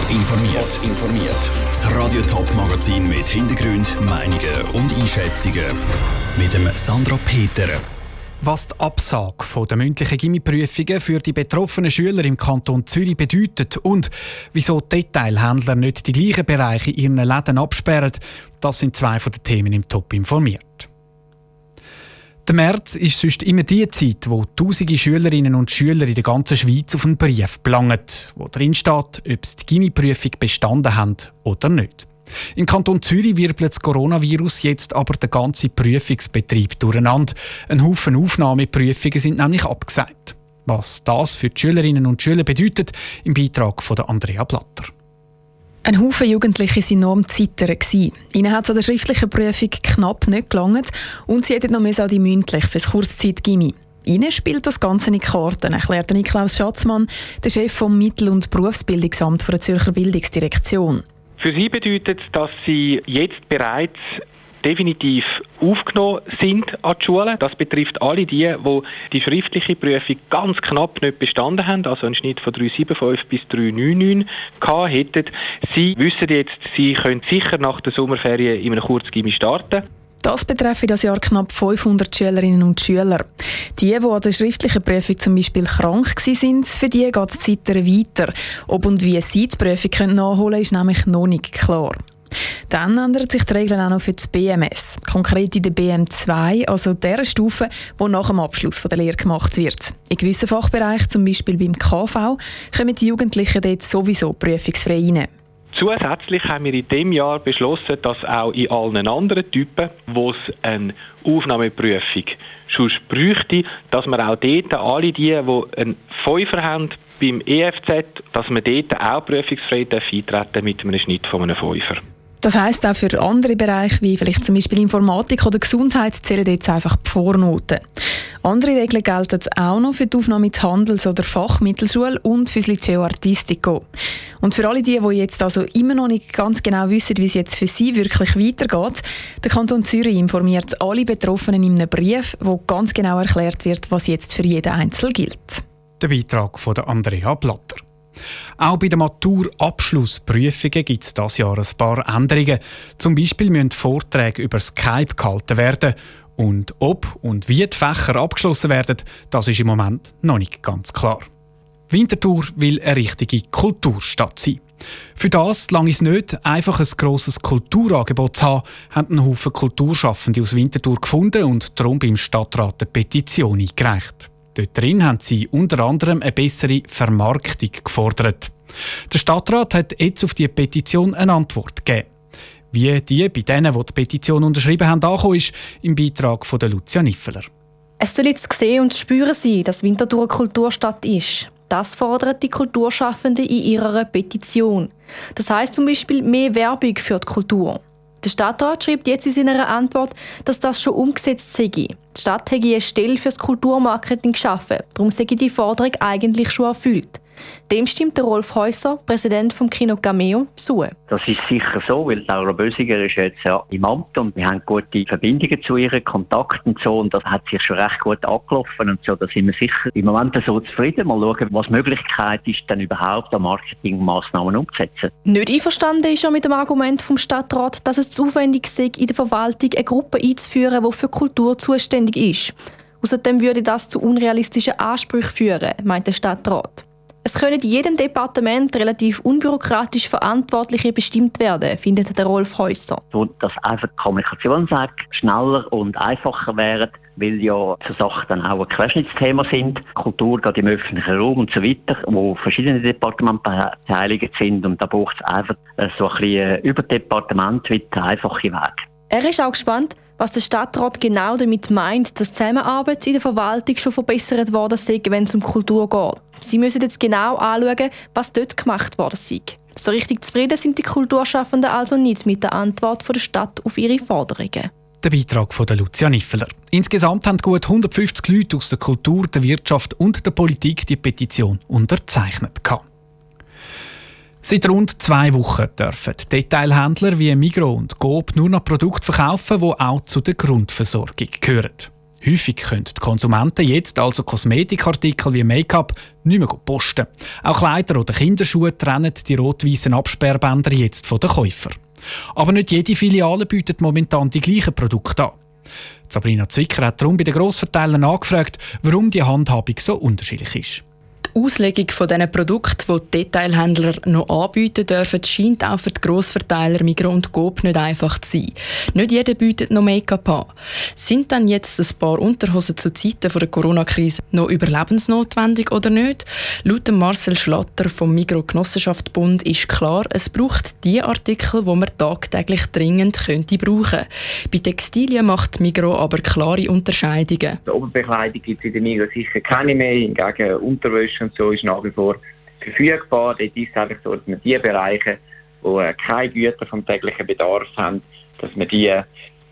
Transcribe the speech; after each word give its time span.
Top 0.00 0.10
informiert. 0.10 0.80
informiert. 0.82 1.50
Das 1.66 1.94
Radio 1.94 2.22
Top 2.22 2.54
Magazin 2.54 3.08
mit 3.08 3.28
Hintergrund, 3.28 4.00
Meinungen 4.02 4.62
und 4.72 4.92
Einschätzungen 4.98 5.76
mit 6.38 6.54
dem 6.54 6.68
Sandra 6.74 7.18
Peter. 7.24 7.68
Was 8.40 8.68
die 8.68 8.78
Absage 8.78 9.66
der 9.68 9.76
mündlichen 9.76 10.16
Gimmiprüfungen 10.16 11.00
für 11.00 11.18
die 11.20 11.32
betroffenen 11.32 11.90
Schüler 11.90 12.24
im 12.24 12.36
Kanton 12.36 12.86
Zürich 12.86 13.16
bedeutet 13.16 13.76
und 13.78 14.10
wieso 14.52 14.80
Detailhändler 14.80 15.74
nicht 15.74 16.06
die 16.06 16.12
gleichen 16.12 16.46
Bereiche 16.46 16.90
in 16.90 17.16
ihren 17.16 17.28
Läden 17.28 17.58
absperren, 17.58 18.12
das 18.60 18.78
sind 18.78 18.96
zwei 18.96 19.18
von 19.18 19.32
den 19.32 19.42
Themen 19.42 19.72
im 19.72 19.88
Top 19.88 20.12
informiert. 20.12 20.89
Der 22.50 22.56
März 22.56 22.96
ist 22.96 23.20
sonst 23.20 23.44
immer 23.44 23.62
die 23.62 23.88
Zeit, 23.90 24.28
wo 24.28 24.44
tausende 24.44 24.98
Schülerinnen 24.98 25.54
und 25.54 25.70
Schüler 25.70 26.08
in 26.08 26.16
der 26.16 26.24
ganzen 26.24 26.56
Schweiz 26.56 26.92
auf 26.96 27.04
einen 27.04 27.16
Brief 27.16 27.62
planen, 27.62 28.00
wo 28.34 28.48
drin 28.48 28.74
steht, 28.74 28.92
ob 28.92 29.46
sie 29.46 29.56
die 29.60 29.66
Gimmiprüfung 29.66 30.32
bestanden 30.40 30.96
haben 30.96 31.16
oder 31.44 31.68
nicht. 31.68 32.08
Im 32.56 32.66
Kanton 32.66 33.02
Zürich 33.02 33.36
wirbelt 33.36 33.70
das 33.70 33.78
Coronavirus 33.78 34.64
jetzt 34.64 34.96
aber 34.96 35.14
den 35.14 35.30
ganzen 35.30 35.70
Prüfungsbetrieb 35.70 36.76
durcheinander. 36.80 37.34
Ein 37.68 37.84
Haufen 37.84 38.16
Aufnahmeprüfungen 38.16 39.20
sind 39.20 39.38
nämlich 39.38 39.64
abgesagt. 39.64 40.34
Was 40.66 41.04
das 41.04 41.36
für 41.36 41.50
die 41.50 41.60
Schülerinnen 41.60 42.04
und 42.04 42.20
Schüler 42.20 42.42
bedeutet, 42.42 42.90
im 43.22 43.32
Beitrag 43.32 43.80
von 43.80 43.96
Andrea 44.00 44.42
Blatter. 44.42 44.86
Ein 45.82 45.98
Haufen 45.98 46.28
Jugendliche 46.28 46.80
waren 46.80 46.98
enorm 46.98 47.28
zittern. 47.28 47.76
Ihnen 48.34 48.52
hat 48.52 48.64
es 48.64 48.70
an 48.70 48.76
der 48.76 48.82
schriftlichen 48.82 49.30
Prüfung 49.30 49.70
knapp 49.70 50.28
nicht 50.28 50.50
gelangt 50.50 50.88
und 51.26 51.46
sie 51.46 51.54
hätten 51.54 51.72
noch 51.72 51.98
an 51.98 52.08
die 52.08 52.18
mündlich 52.18 52.66
für 52.66 52.78
das 52.78 52.90
Kurzzeit-Gimmi. 52.90 53.74
Ihnen 54.04 54.30
spielt 54.30 54.66
das 54.66 54.78
Ganze 54.78 55.10
in 55.10 55.20
Karten, 55.20 55.72
erklärt 55.72 56.10
Niklaus 56.10 56.56
Schatzmann, 56.56 57.06
der 57.42 57.50
Chef 57.50 57.72
vom 57.72 57.96
Mittel- 57.96 58.28
und 58.28 58.50
Berufsbildungsamt 58.50 59.48
der 59.48 59.60
Zürcher 59.60 59.92
Bildungsdirektion. 59.92 61.02
Für 61.38 61.54
Sie 61.54 61.70
bedeutet 61.70 62.20
es, 62.20 62.32
dass 62.32 62.50
Sie 62.66 63.00
jetzt 63.06 63.48
bereits 63.48 63.98
definitiv 64.64 65.24
aufgenommen 65.60 66.20
sind 66.40 66.82
an 66.84 66.96
die 67.00 67.04
Schule. 67.04 67.36
Das 67.38 67.54
betrifft 67.56 68.00
alle 68.02 68.26
die, 68.26 68.54
die 68.64 68.80
die 69.12 69.20
schriftliche 69.20 69.76
Prüfung 69.76 70.16
ganz 70.30 70.60
knapp 70.60 71.00
nicht 71.02 71.18
bestanden 71.18 71.66
haben, 71.66 71.86
also 71.86 72.06
einen 72.06 72.14
Schnitt 72.14 72.40
von 72.40 72.52
3,75 72.52 73.26
bis 73.28 73.40
3,99 73.50 74.26
gehabt 74.60 74.92
hätten. 74.92 75.24
Sie 75.74 75.94
wissen 75.98 76.28
jetzt, 76.28 76.58
Sie 76.76 76.94
können 76.94 77.22
sicher 77.28 77.58
nach 77.58 77.80
der 77.80 77.92
Sommerferien 77.92 78.60
in 78.60 78.72
einem 78.72 78.82
Kurzgimmi 78.82 79.32
starten. 79.32 79.82
Das 80.22 80.44
betreffe 80.44 80.86
das 80.86 81.02
Jahr 81.02 81.18
knapp 81.18 81.50
500 81.50 82.14
Schülerinnen 82.14 82.62
und 82.62 82.78
Schüler. 82.78 83.24
Die, 83.78 83.86
die 83.86 83.96
an 83.96 84.20
der 84.20 84.32
schriftlichen 84.32 84.82
Prüfung 84.82 85.18
zum 85.18 85.34
Beispiel 85.34 85.64
krank 85.64 86.20
sind, 86.20 86.66
für 86.66 86.90
die 86.90 87.10
geht 87.10 87.16
es 87.16 87.48
weiter. 87.48 88.32
Ob 88.66 88.84
und 88.84 89.02
wie 89.02 89.18
sie 89.22 89.48
die 89.48 89.56
Prüfung 89.56 90.14
nachholen 90.14 90.52
können, 90.52 90.62
ist 90.62 90.72
nämlich 90.72 91.06
noch 91.06 91.26
nicht 91.26 91.52
klar. 91.52 91.92
Dann 92.68 92.98
ändern 92.98 93.28
sich 93.28 93.44
die 93.44 93.52
Regeln 93.52 93.80
auch 93.80 93.90
noch 93.90 94.00
für 94.00 94.12
das 94.12 94.26
BMS. 94.26 94.98
Konkret 95.10 95.56
in 95.56 95.62
der 95.62 95.72
BM2, 95.72 96.66
also 96.66 96.94
der 96.94 97.24
Stufe, 97.24 97.68
die 97.98 98.08
nach 98.08 98.28
dem 98.28 98.40
Abschluss 98.40 98.82
der 98.82 98.98
Lehre 98.98 99.16
gemacht 99.16 99.56
wird. 99.56 99.92
In 100.08 100.16
gewissen 100.16 100.48
Fachbereichen, 100.48 101.08
zum 101.08 101.24
Beispiel 101.24 101.56
beim 101.56 101.78
KV, 101.78 102.38
kommen 102.76 102.94
die 102.94 103.06
Jugendlichen 103.06 103.60
dort 103.60 103.82
sowieso 103.82 104.32
prüfungsfrei 104.32 104.94
rein. 104.94 105.28
Zusätzlich 105.72 106.44
haben 106.44 106.64
wir 106.64 106.74
in 106.74 106.88
diesem 106.88 107.12
Jahr 107.12 107.38
beschlossen, 107.38 107.96
dass 108.02 108.24
auch 108.24 108.52
in 108.52 108.70
allen 108.70 109.06
anderen 109.06 109.48
Typen, 109.50 109.90
wo 110.08 110.32
es 110.32 110.52
eine 110.62 110.94
Aufnahmeprüfung 111.24 112.24
schon 112.66 112.90
bräuchte, 113.08 113.62
dass 113.90 114.06
wir 114.06 114.28
auch 114.28 114.36
dort 114.36 114.74
alle 114.74 115.12
die, 115.12 115.12
die 115.12 115.36
einen 115.36 115.96
Fünfer 116.24 116.62
haben 116.62 116.90
beim 117.20 117.40
EFZ, 117.46 118.22
dass 118.32 118.50
wir 118.50 118.60
dort 118.62 119.00
auch 119.00 119.24
prüfungsfrei 119.24 119.86
eintreten 119.90 120.64
mit 120.64 120.82
einem 120.82 120.98
Schnitt 120.98 121.26
von 121.26 121.42
einem 121.42 121.56
Fünfer. 121.56 121.98
Das 122.40 122.54
heisst 122.54 122.86
auch 122.86 122.96
für 122.96 123.20
andere 123.20 123.54
Bereiche, 123.54 124.00
wie 124.00 124.16
vielleicht 124.16 124.46
zum 124.46 124.54
Beispiel 124.54 124.78
Informatik 124.78 125.44
oder 125.44 125.58
Gesundheit, 125.58 126.14
zählen 126.22 126.46
jetzt 126.46 126.70
einfach 126.70 126.96
die 126.96 127.10
Vornoten. 127.10 127.80
Andere 128.42 128.76
Regeln 128.76 129.02
gelten 129.02 129.40
auch 129.56 129.78
noch 129.78 129.92
für 129.92 130.06
die 130.06 130.16
Aufnahme 130.16 130.46
ins 130.46 130.62
Handels- 130.62 131.06
oder 131.06 131.22
Fachmittelschule 131.22 132.18
und 132.22 132.48
für 132.48 132.60
das 132.60 132.68
Liceo 132.68 133.02
Artistico. 133.04 133.84
Und 134.40 134.54
für 134.54 134.66
alle 134.66 134.82
die, 134.82 134.98
die 134.98 135.16
jetzt 135.16 135.42
also 135.42 135.62
immer 135.74 135.94
noch 135.94 136.08
nicht 136.08 136.32
ganz 136.32 136.62
genau 136.62 136.88
wissen, 136.88 137.18
wie 137.18 137.26
es 137.26 137.34
jetzt 137.34 137.56
für 137.56 137.66
sie 137.66 137.94
wirklich 137.94 138.34
weitergeht, 138.34 139.02
der 139.44 139.50
Kanton 139.50 139.84
Zürich 139.84 140.16
informiert 140.16 140.80
alle 140.80 141.04
Betroffenen 141.04 141.62
in 141.62 141.74
einem 141.74 141.90
Brief, 141.90 142.38
wo 142.40 142.56
ganz 142.56 142.94
genau 142.94 143.18
erklärt 143.18 143.66
wird, 143.66 143.90
was 143.90 144.06
jetzt 144.06 144.32
für 144.32 144.44
jeden 144.44 144.72
Einzel 144.72 145.12
gilt. 145.12 145.62
Der 146.00 146.08
Beitrag 146.08 146.58
von 146.58 146.78
Andrea 146.78 147.34
Blatter. 147.34 147.89
Auch 148.58 148.78
bei 148.78 148.88
den 148.88 148.98
Maturabschlussprüfungen 148.98 150.84
gibt 150.84 151.04
es 151.04 151.14
dieses 151.14 151.38
Jahr 151.38 151.58
ein 151.58 151.66
paar 151.76 152.08
Änderungen. 152.08 152.58
Zum 152.98 153.14
Beispiel 153.14 153.50
müssen 153.50 153.70
Vorträge 153.70 154.42
über 154.42 154.60
Skype 154.60 155.14
gehalten 155.16 155.56
werden. 155.56 155.94
Und 156.36 156.74
ob 156.78 157.18
und 157.22 157.48
wie 157.48 157.66
die 157.66 157.76
Fächer 157.76 158.16
abgeschlossen 158.16 158.70
werden, 158.70 158.96
das 159.28 159.48
ist 159.48 159.60
im 159.60 159.66
Moment 159.66 160.14
noch 160.22 160.38
nicht 160.38 160.62
ganz 160.62 160.92
klar. 160.92 161.20
Winterthur 161.90 162.44
will 162.56 162.80
eine 162.80 162.96
richtige 162.96 163.42
Kulturstadt 163.50 164.38
sein. 164.38 164.60
Für 165.14 165.28
das 165.28 165.70
lange 165.70 165.90
es 165.90 166.00
nicht, 166.00 166.44
einfach 166.46 166.80
ein 166.80 166.88
grosses 166.96 167.40
Kulturangebot 167.40 168.36
zu 168.36 168.42
haben, 168.42 168.62
haben 168.90 169.14
ein 169.18 169.24
Haufen 169.24 169.52
Kulturschaffende 169.52 170.40
aus 170.40 170.54
Winterthur 170.54 170.96
gefunden 171.00 171.44
und 171.44 171.78
darum 171.78 171.98
beim 171.98 172.16
Stadtrat 172.16 172.80
eine 172.80 172.90
Petition 172.90 173.60
eingereicht. 173.60 174.29
Dort 174.54 174.76
drin 174.76 175.04
haben 175.04 175.18
sie 175.20 175.48
unter 175.48 175.80
anderem 175.80 176.22
eine 176.22 176.32
bessere 176.32 176.82
Vermarktung 176.86 177.70
gefordert. 177.84 178.50
Der 179.12 179.18
Stadtrat 179.18 179.74
hat 179.74 180.00
jetzt 180.00 180.24
auf 180.24 180.34
die 180.34 180.48
Petition 180.48 181.14
eine 181.14 181.32
Antwort 181.32 181.84
gegeben. 181.84 182.08
Wie 182.72 183.00
die 183.00 183.28
bei 183.28 183.42
denen, 183.42 183.72
die 183.72 183.84
die 183.84 183.92
Petition 183.92 184.44
unterschrieben 184.44 184.86
haben, 184.86 185.02
angekommen 185.02 185.36
ist, 185.36 185.52
im 185.82 185.94
Beitrag 185.94 186.46
von 186.46 186.60
Lucia 186.60 187.02
Niffeler. 187.02 187.42
Es 187.98 188.14
soll 188.14 188.26
jetzt 188.26 188.52
sehen 188.52 188.82
und 188.82 188.94
spüren 188.94 189.34
sein, 189.34 189.64
dass 189.64 189.82
Winterthur 189.82 190.20
eine 190.20 190.28
Kulturstadt 190.28 191.04
ist. 191.04 191.50
Das 191.68 191.94
fordern 191.94 192.36
die 192.42 192.48
Kulturschaffenden 192.48 193.44
in 193.44 193.62
ihrer 193.62 194.04
Petition. 194.04 194.90
Das 195.34 195.50
heißt 195.50 195.74
zum 195.74 195.84
Beispiel 195.84 196.22
mehr 196.22 196.54
Werbung 196.54 196.96
für 196.96 197.18
die 197.18 197.26
Kultur. 197.26 197.80
Der 198.24 198.30
Stadtrat 198.30 198.84
schreibt 198.84 199.08
jetzt 199.08 199.26
in 199.26 199.32
seiner 199.32 199.68
Antwort, 199.68 200.14
dass 200.44 200.60
das 200.60 200.80
schon 200.80 200.94
umgesetzt 200.94 201.52
sei. 201.52 201.70
Die 202.16 202.20
Stadt 202.20 202.50
hätte 202.50 202.68
eine 202.68 202.80
Stelle 202.80 203.16
für 203.16 203.28
das 203.28 203.38
Kulturmarketing 203.38 204.32
geschaffen. 204.32 204.78
Darum 204.94 205.10
sei 205.10 205.24
die 205.24 205.50
Forderung 205.50 205.92
eigentlich 206.00 206.50
schon 206.50 206.66
erfüllt. 206.66 207.20
Dem 207.70 207.86
stimmt 207.86 208.16
der 208.16 208.24
Rolf 208.24 208.54
Häuser, 208.54 208.98
Präsident 209.06 209.52
vom 209.52 209.70
Kino 209.70 209.96
Cameo, 209.96 210.46
zu. 210.56 210.84
Das 211.08 211.20
ist 211.26 211.40
sicher 211.48 211.82
so, 211.86 212.06
weil 212.06 212.24
Laura 212.26 212.52
Bösiger 212.52 213.04
ist 213.04 213.16
jetzt 213.16 213.38
ja 213.44 213.62
im 213.70 213.84
Amt 213.84 214.16
und 214.16 214.34
wir 214.34 214.46
haben 214.46 214.62
gute 214.64 215.04
Verbindungen 215.06 215.62
zu 215.62 215.76
ihren 215.76 216.02
Kontakten 216.04 216.70
und 216.70 216.80
so 216.82 216.98
und 216.98 217.12
das 217.12 217.22
hat 217.24 217.42
sich 217.50 217.62
schon 217.62 217.78
recht 217.78 218.00
gut 218.00 218.24
angelaufen 218.24 218.90
und 218.90 219.04
so, 219.04 219.14
da 219.14 219.26
sind 219.26 219.46
wir 219.46 219.52
sicher 219.52 219.90
im 219.94 220.06
Moment 220.06 220.36
so 220.46 220.60
zufrieden. 220.60 221.06
Mal 221.06 221.20
schauen, 221.20 221.48
was 221.50 221.68
Möglichkeit 221.68 222.40
ist, 222.46 222.62
dann 222.68 222.80
überhaupt 222.80 223.34
an 223.34 223.42
Marketingmaßnahmen 223.42 224.56
umzusetzen. 224.56 225.10
Nicht 225.24 225.50
einverstanden 225.50 226.12
ist 226.12 226.24
er 226.24 226.30
mit 226.30 226.44
dem 226.44 226.52
Argument 226.52 227.02
vom 227.02 227.18
Stadtrat, 227.18 227.86
dass 227.86 227.98
es 227.98 228.10
zu 228.10 228.30
aufwendig 228.30 228.66
sei, 228.68 228.90
in 228.96 229.06
der 229.06 229.16
Verwaltung 229.16 229.70
eine 229.74 229.84
Gruppe 229.84 230.18
einzuführen, 230.22 230.84
die 230.84 230.92
für 230.92 231.08
Kultur 231.08 231.58
zuständig 231.58 232.16
ist. 232.16 232.54
Außerdem 233.02 233.40
würde 233.40 233.62
das 233.62 233.88
zu 233.88 234.00
unrealistischen 234.00 234.78
Ansprüchen 234.78 235.30
führen, 235.30 235.72
meint 235.84 236.06
der 236.06 236.12
Stadtrat. 236.12 236.84
Es 237.22 237.34
können 237.34 237.60
in 237.60 237.68
jedem 237.68 237.96
Departement 237.96 238.74
relativ 238.74 239.20
unbürokratisch 239.20 240.08
Verantwortliche 240.08 240.92
bestimmt 240.92 241.38
werden, 241.38 241.76
findet 241.76 242.16
der 242.16 242.24
Rolf 242.24 242.56
Häuser. 242.56 243.02
So, 243.12 243.26
dass 243.26 243.52
einfach 243.62 243.88
Kommunikationswege 243.96 244.92
schneller 245.10 245.70
und 245.70 245.98
einfacher 245.98 246.56
wären, 246.56 246.90
weil 247.16 247.34
ja 247.42 247.76
so 247.86 247.94
Sachen 247.98 248.24
dann 248.28 248.46
auch 248.46 248.60
ein 248.60 248.68
Querschnittsthema 248.68 249.44
sind. 249.50 249.82
Kultur 249.94 250.40
geht 250.40 250.56
im 250.56 250.68
öffentlichen 250.68 251.18
Raum 251.18 251.38
und 251.38 251.52
so 251.52 251.62
weiter, 251.62 251.98
wo 252.06 252.34
verschiedene 252.36 252.80
Departemente 252.80 253.70
beteiligt 253.86 254.32
sind 254.38 254.64
und 254.64 254.80
da 254.80 254.86
braucht 254.86 255.16
es 255.20 255.26
einfach 255.26 255.56
so 255.98 256.08
ein 256.08 256.16
bisschen 256.16 256.62
über 256.62 256.82
Departement 256.82 257.68
mit 257.68 257.94
einfache 257.98 258.48
Wege. 258.48 258.90
Er 259.10 259.28
ist 259.28 259.40
auch 259.42 259.52
gespannt, 259.52 259.94
was 260.20 260.32
der 260.32 260.40
Stadtrat 260.40 261.00
genau 261.00 261.38
damit 261.38 261.70
meint, 261.70 262.20
dass 262.20 262.28
die 262.28 262.34
Zusammenarbeit 262.34 263.06
in 263.06 263.14
der 263.14 263.22
Verwaltung 263.22 263.76
schon 263.78 263.90
verbessert 263.90 264.52
worden 264.52 264.76
sei, 264.76 265.00
wenn 265.08 265.24
es 265.24 265.34
um 265.34 265.40
Kultur 265.40 265.88
geht. 265.88 266.44
Sie 266.44 266.58
müssen 266.58 266.82
jetzt 266.82 267.00
genau 267.00 267.36
anschauen, 267.36 267.90
was 268.14 268.30
dort 268.30 268.54
gemacht 268.54 268.98
worden 268.98 269.16
sei. 269.16 269.40
So 269.74 269.90
richtig 269.90 270.22
zufrieden 270.22 270.58
sind 270.58 270.76
die 270.76 270.82
Kulturschaffenden 270.82 271.70
also 271.70 271.96
nicht 271.96 272.26
mit 272.26 272.42
der 272.42 272.52
Antwort 272.52 273.02
der 273.08 273.18
Stadt 273.18 273.64
auf 273.64 273.78
ihre 273.78 273.98
Forderungen. 273.98 274.70
Der 275.02 275.08
Beitrag 275.08 275.54
von 275.54 275.66
Lucia 275.68 276.10
Niffeler. 276.10 276.48
Insgesamt 276.70 277.26
haben 277.26 277.38
gut 277.38 277.64
150 277.64 278.28
Leute 278.28 278.58
aus 278.58 278.68
der 278.68 278.78
Kultur, 278.78 279.26
der 279.26 279.42
Wirtschaft 279.42 279.94
und 279.94 280.26
der 280.26 280.32
Politik 280.32 280.86
die 280.86 280.96
Petition 280.96 281.60
unterzeichnet. 281.66 282.62
Gehabt. 282.62 282.89
Seit 284.42 284.68
rund 284.68 285.00
zwei 285.02 285.32
Wochen 285.34 285.68
dürfen 285.78 286.14
Detailhändler 286.32 287.18
wie 287.18 287.34
Migros 287.36 287.76
und 287.76 287.98
Coop 287.98 288.34
nur 288.36 288.48
noch 288.48 288.64
Produkte 288.64 289.12
verkaufen, 289.12 289.60
die 289.60 289.66
auch 289.66 290.04
zu 290.06 290.20
der 290.20 290.34
Grundversorgung 290.34 291.28
gehören. 291.40 291.70
Häufig 292.26 292.56
können 292.56 292.84
die 292.84 293.00
Konsumenten 293.00 293.66
jetzt 293.66 293.98
also 293.98 294.22
Kosmetikartikel 294.22 295.32
wie 295.32 295.44
Make-up 295.44 295.94
nicht 296.24 296.38
mehr 296.38 296.48
posten. 296.48 297.06
Auch 297.42 297.58
Kleider 297.58 298.00
oder 298.00 298.12
Kinderschuhe 298.12 298.76
trennen 298.76 299.12
die 299.26 299.34
rot-weißen 299.36 299.94
Absperrbänder 299.94 300.72
jetzt 300.72 301.06
von 301.06 301.20
den 301.20 301.30
Käufern. 301.30 301.74
Aber 302.34 302.52
nicht 302.52 302.72
jede 302.72 302.96
Filiale 302.96 303.46
bietet 303.46 303.80
momentan 303.80 304.30
die 304.30 304.40
gleichen 304.40 304.74
Produkte 304.74 305.24
an. 305.24 305.38
Sabrina 306.08 306.48
Zwicker 306.48 306.86
hat 306.86 307.00
darum 307.00 307.16
bei 307.16 307.24
den 307.24 307.34
Grossverteilern 307.34 308.04
angefragt, 308.04 308.58
warum 308.82 309.10
die 309.10 309.22
Handhabung 309.22 309.76
so 309.78 309.94
unterschiedlich 309.94 310.56
ist. 310.56 310.89
Die 311.32 311.40
Auslegung 311.40 311.88
von 311.90 312.08
diesen 312.08 312.32
Produkten, 312.32 312.84
die 312.88 313.00
die 313.00 313.24
Detailhändler 313.24 313.94
noch 314.04 314.28
anbieten 314.28 314.84
dürfen, 314.84 315.22
scheint 315.22 315.62
auch 315.62 315.78
für 315.78 315.90
die 315.90 316.00
Grossverteiler 316.00 316.82
Migros 316.82 317.14
und 317.14 317.30
Coop 317.30 317.62
nicht 317.62 317.76
einfach 317.76 318.18
zu 318.18 318.38
sein. 318.38 318.52
Nicht 318.94 319.12
jeder 319.12 319.34
bietet 319.34 319.70
noch 319.70 319.82
Make-up 319.82 320.28
an. 320.28 320.44
Sind 320.96 321.30
dann 321.30 321.46
jetzt 321.46 321.78
ein 321.78 321.98
paar 322.00 322.18
Unterhosen 322.18 322.76
zu 322.76 322.92
Zeiten 322.92 323.30
der 323.32 323.46
Corona-Krise 323.46 324.22
noch 324.32 324.50
überlebensnotwendig 324.50 325.70
oder 325.70 325.88
nicht? 325.88 326.24
Laut 326.64 326.90
Marcel 326.90 327.36
Schlatter 327.36 327.88
vom 327.88 328.12
Migros 328.12 328.48
Genossenschaft 328.48 329.12
Bund 329.12 329.44
ist 329.44 329.68
klar, 329.68 330.06
es 330.10 330.28
braucht 330.30 330.82
die 330.82 331.00
Artikel, 331.00 331.62
die 331.62 331.76
man 331.76 331.90
tagtäglich 331.96 332.66
dringend 332.66 333.18
könnte 333.18 333.56
brauchen. 333.56 334.06
Bei 334.50 334.58
Textilien 334.58 335.26
macht 335.26 335.60
Migros 335.60 336.00
aber 336.00 336.18
klare 336.18 336.68
Unterscheidungen. 336.68 337.60
Die 337.64 337.70
Oberbekleidung 337.70 338.42
gibt 338.42 338.60
es 338.60 338.64
in 338.66 338.72
der 338.72 338.82
Migros 338.82 339.12
sicher 339.14 339.40
keine 339.40 339.76
mehr, 339.76 339.94
hingegen 339.94 340.56
Unterwäsche 340.56 341.19
und 341.20 341.34
so 341.34 341.50
ist 341.50 341.64
nach 341.64 341.82
wie 341.84 341.90
vor 341.90 342.16
verfügbar. 342.60 343.36
Dort 343.38 343.56
ist 343.56 343.70
es 343.70 343.76
einfach 343.76 343.96
so, 344.02 344.16
dass 344.16 344.26
man 344.26 344.40
die 344.42 344.58
Bereiche, 344.58 345.18
die 345.64 345.68
äh, 345.68 345.94
keine 345.94 346.30
Güter 346.30 346.66
vom 346.66 346.84
täglichen 346.84 347.26
Bedarf 347.26 347.68
haben, 347.76 348.02
dass 348.38 348.54
man 348.56 348.68
die 348.68 349.02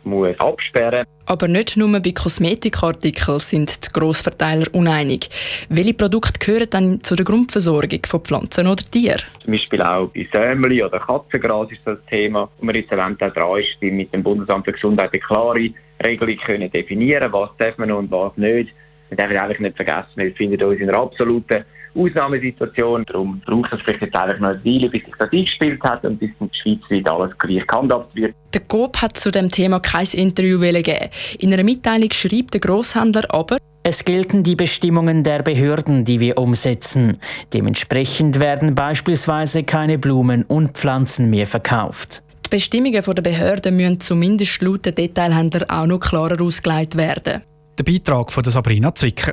muss 0.05 0.39
absperren 0.41 1.05
Aber 1.27 1.49
nicht 1.49 1.77
nur 1.77 2.01
bei 2.01 2.13
Kosmetikartikeln 2.13 3.41
sind 3.41 3.87
die 3.87 3.93
Grossverteiler 3.93 4.67
uneinig. 4.73 5.29
Welche 5.69 5.95
Produkte 5.95 6.39
gehören 6.39 6.71
dann 6.71 7.05
zu 7.05 7.15
der 7.15 7.25
Grundversorgung 7.25 8.01
von 8.07 8.21
Pflanzen 8.21 8.67
oder 8.67 8.83
Tieren? 8.83 9.23
Zum 9.43 9.53
Beispiel 9.53 9.83
auch 9.83 10.09
bei 10.09 10.27
Sämli 10.33 10.83
oder 10.83 11.01
Katzengras 11.01 11.71
ist 11.71 11.83
das 11.85 11.99
Thema. 12.09 12.49
Und 12.59 12.69
wir 12.69 12.77
jetzt 12.81 12.93
eventuell 12.93 13.33
dran 13.33 13.61
ist, 13.61 13.81
mit 13.81 14.13
dem 14.15 14.23
Bundesamt 14.23 14.65
für 14.65 14.73
Gesundheit 14.73 15.13
eine 15.13 15.21
klare 15.21 15.71
Regelung 16.05 16.37
können 16.37 16.71
definieren 16.71 17.33
was 17.33 17.51
darf 17.59 17.77
man 17.77 17.91
und 17.91 18.11
was 18.11 18.37
nicht. 18.37 18.73
Wir 19.09 19.17
dürfen 19.17 19.37
einfach 19.37 19.59
nicht 19.59 19.77
vergessen, 19.77 20.09
wir 20.17 20.31
befinden 20.31 20.63
uns 20.63 20.81
in 20.81 20.89
einer 20.89 20.99
absoluten 20.99 21.65
Ausnahmesituation. 21.95 23.05
Darum 23.07 23.41
braucht 23.45 23.73
es 23.73 23.81
vielleicht 23.83 24.03
jetzt 24.03 24.17
einfach 24.17 24.39
noch 24.39 24.51
eine 24.51 24.65
Weile, 24.65 24.89
bis 24.89 25.05
sich 25.05 25.15
das 25.19 25.33
eingespielt 25.33 25.83
hat 25.83 26.05
und 26.05 26.19
bis 26.19 26.31
in 26.41 26.51
Schweizweit 26.53 27.09
alles 27.09 27.39
gleich 27.39 27.67
gehandhabt 27.67 28.15
wird. 28.15 28.35
Der 28.55 28.61
GOP 28.63 28.97
hat 29.03 29.19
zu 29.19 29.31
dem 29.31 29.51
Thema 29.51 29.81
kein 29.81 30.07
Interview 30.13 30.59
gegeben. 30.59 31.09
In 31.39 31.53
einer 31.53 31.65
Mitteilung 31.65 32.13
schreibt 32.13 32.55
der 32.55 32.61
Grosshändler 32.61 33.25
aber, 33.29 33.59
es 33.85 34.05
gelten 34.05 34.43
die 34.43 34.57
Bestimmungen 34.57 35.25
der 35.25 35.43
Behörden, 35.43 36.05
die 36.05 36.21
wir 36.21 36.37
umsetzen. 36.37 37.17
Dementsprechend 37.55 38.39
werden 38.39 38.75
beispielsweise 38.75 39.63
keine 39.63 39.99
Blumen 39.99 40.43
und 40.43 40.77
Pflanzen 40.77 41.31
mehr 41.31 41.47
verkauft. 41.47 42.23
Die 42.45 42.51
Bestimmungen 42.51 43.03
der 43.03 43.23
Behörden 43.23 43.77
müssen 43.77 44.01
zumindest 44.01 44.61
laut 44.61 44.85
den 44.85 44.95
Detailhändler 44.95 45.67
auch 45.69 45.87
noch 45.87 46.01
klarer 46.01 46.43
ausgelegt 46.43 46.97
werden. 46.97 47.41
Der 47.79 47.85
Beitrag 47.85 48.33
von 48.33 48.43
Sabrina 48.43 48.93
Zwicker. 48.93 49.31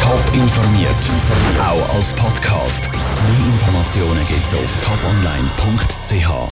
Top 0.00 0.34
informiert, 0.34 0.90
auch 1.58 1.94
als 1.96 2.12
Podcast. 2.12 2.88
Mehr 2.92 3.46
Informationen 3.46 4.24
gibt 4.28 4.46
es 4.46 4.54
auf 4.54 4.76
toponline.ch. 4.76 6.48